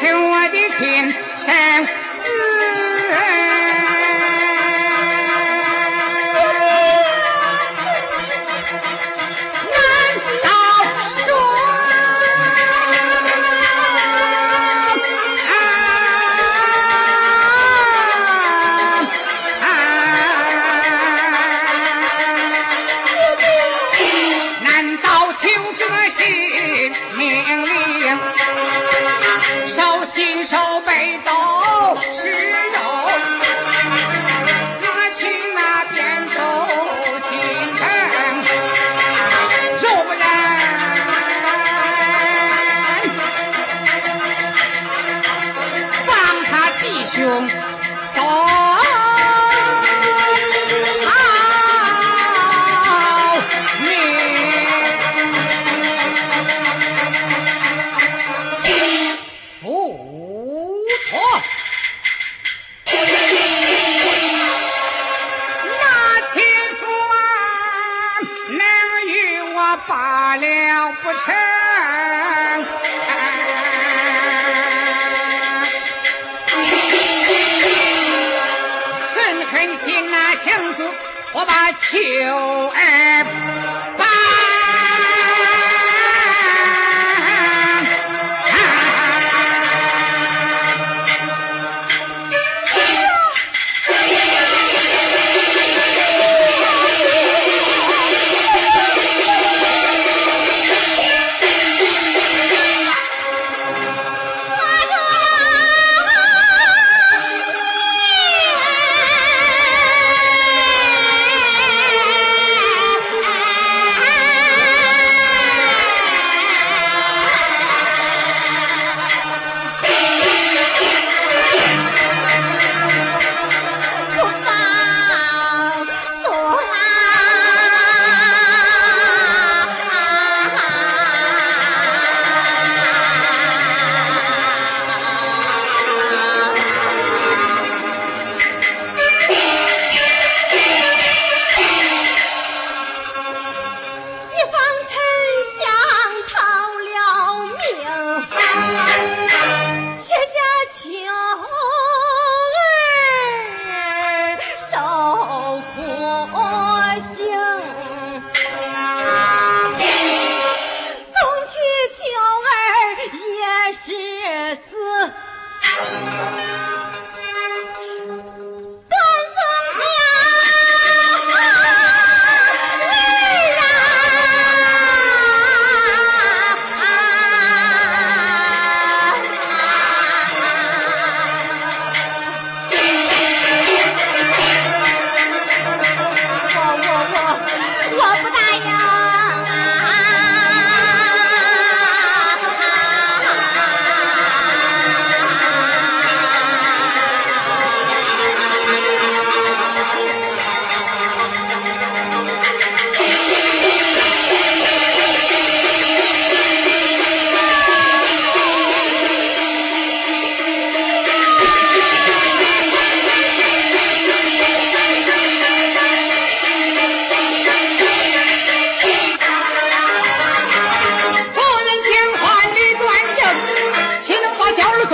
[0.00, 0.27] him
[81.72, 82.87] 秋哎。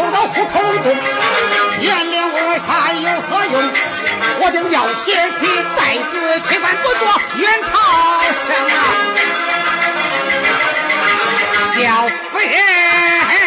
[0.04, 0.94] 走到胡同中，
[1.80, 3.73] 原谅我杀有何用？
[4.40, 5.46] 我定要血气
[5.76, 5.80] 再
[6.11, 7.00] 死，千万不做
[7.38, 7.73] 冤曹
[8.44, 8.76] 生啊！
[11.70, 13.43] 叫夫人。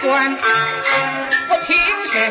[0.00, 0.36] 官，
[1.48, 2.30] 我听谁？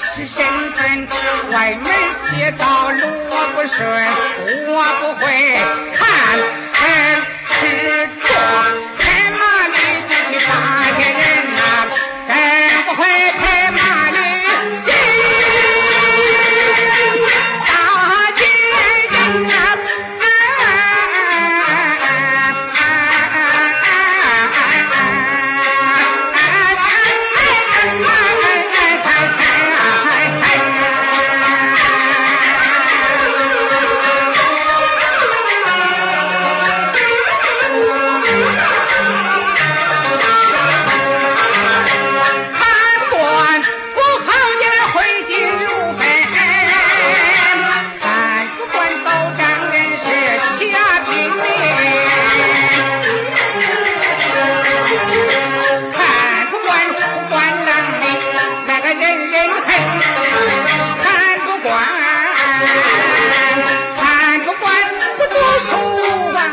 [0.00, 1.08] 是身份，
[1.50, 2.98] 外门邪道路
[3.30, 3.78] 我不顺，
[4.68, 5.26] 我不会
[5.96, 5.98] 看
[6.72, 6.80] 狠
[7.50, 7.58] 是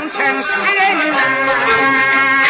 [0.05, 0.09] 做。
[0.09, 2.44] 站在一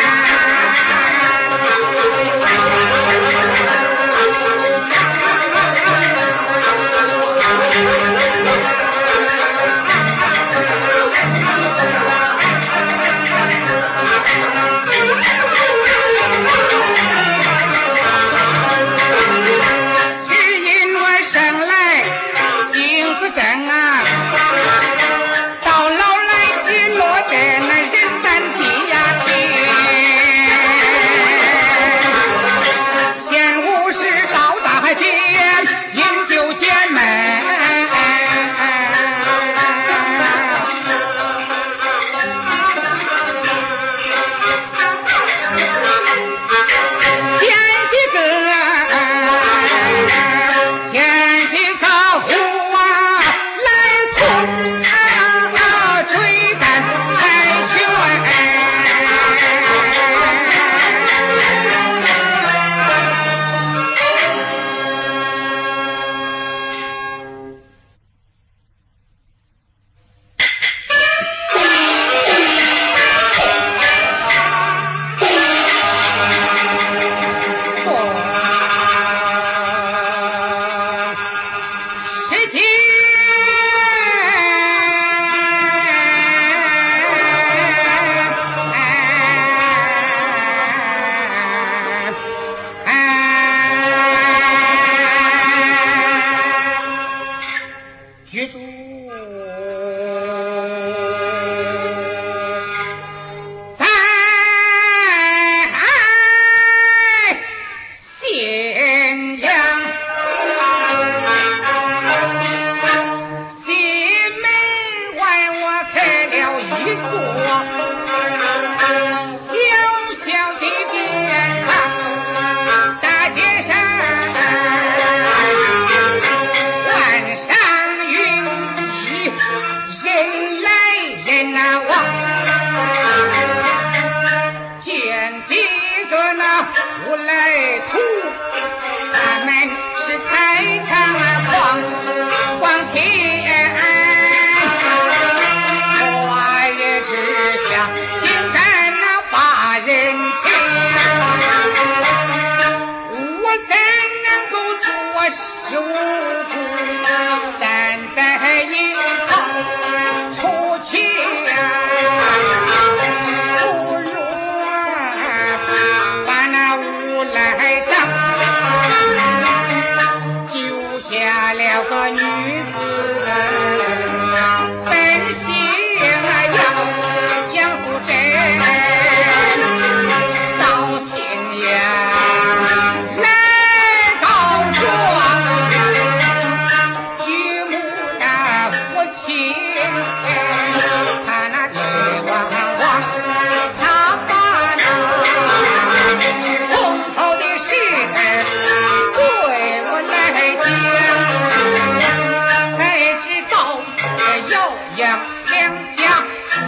[204.38, 206.24] 有一两家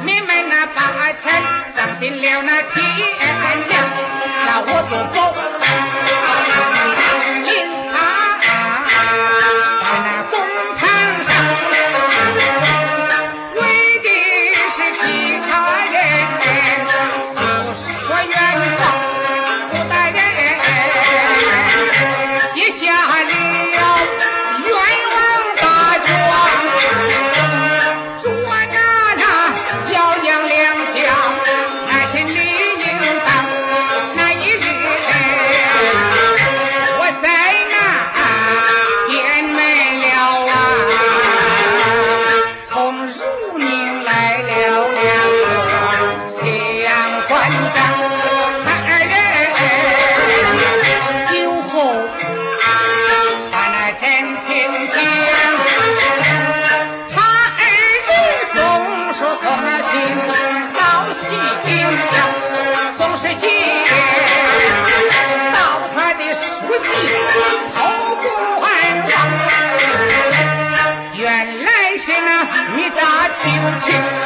[0.05, 1.31] 你们那把爱臣
[1.75, 2.85] 丧尽了那天
[3.67, 3.87] 良
[4.45, 6.26] 那我做狗
[73.87, 74.16] Jackson.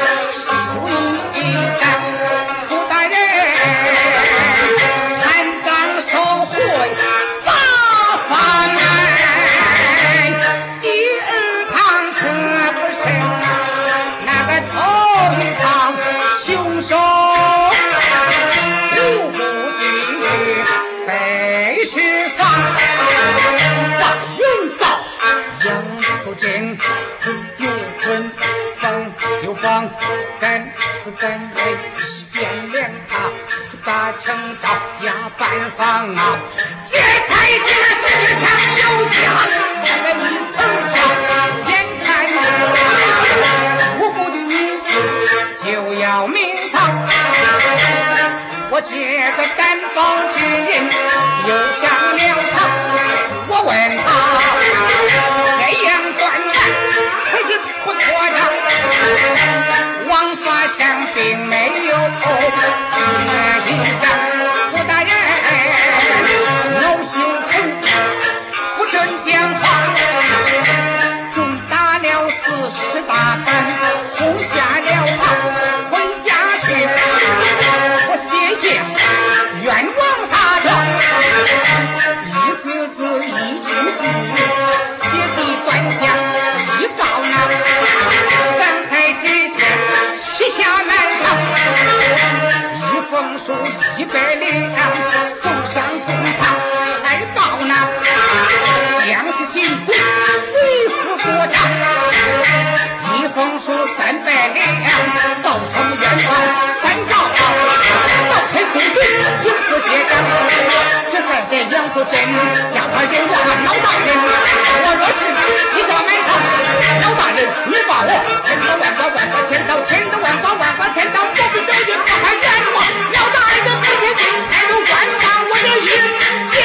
[31.22, 31.58] 真为
[32.00, 33.14] 西边连他
[33.86, 34.68] 把城招
[35.06, 36.40] 呀搬房啊，
[36.90, 37.64] 这才是
[38.02, 38.10] 世
[38.42, 38.44] 上
[38.82, 39.56] 有家人
[40.18, 40.20] 你
[40.52, 40.58] 曾
[40.90, 40.98] 想，
[41.70, 41.72] 眼
[42.04, 42.04] 看
[44.00, 44.52] 无辜的你
[45.64, 45.64] 就
[46.02, 46.40] 要命
[46.72, 46.76] 丧，
[48.72, 48.92] 我借
[49.38, 49.62] 个担
[49.94, 50.00] 保
[50.34, 50.74] 之人
[51.48, 51.91] 又下。
[111.72, 112.12] 杨素真，
[112.70, 115.24] 家快脚步俺老大人我若是
[115.72, 116.28] 去叫买茶
[117.00, 118.12] 老大人你把我
[118.44, 122.44] 千刀万剐万剐千刀千刀万剐万剐千刀我不走也不还冤
[122.76, 122.78] 枉
[123.16, 124.20] 老大人不嫌弃
[124.52, 125.88] 开口万方我这一
[126.52, 126.60] 剪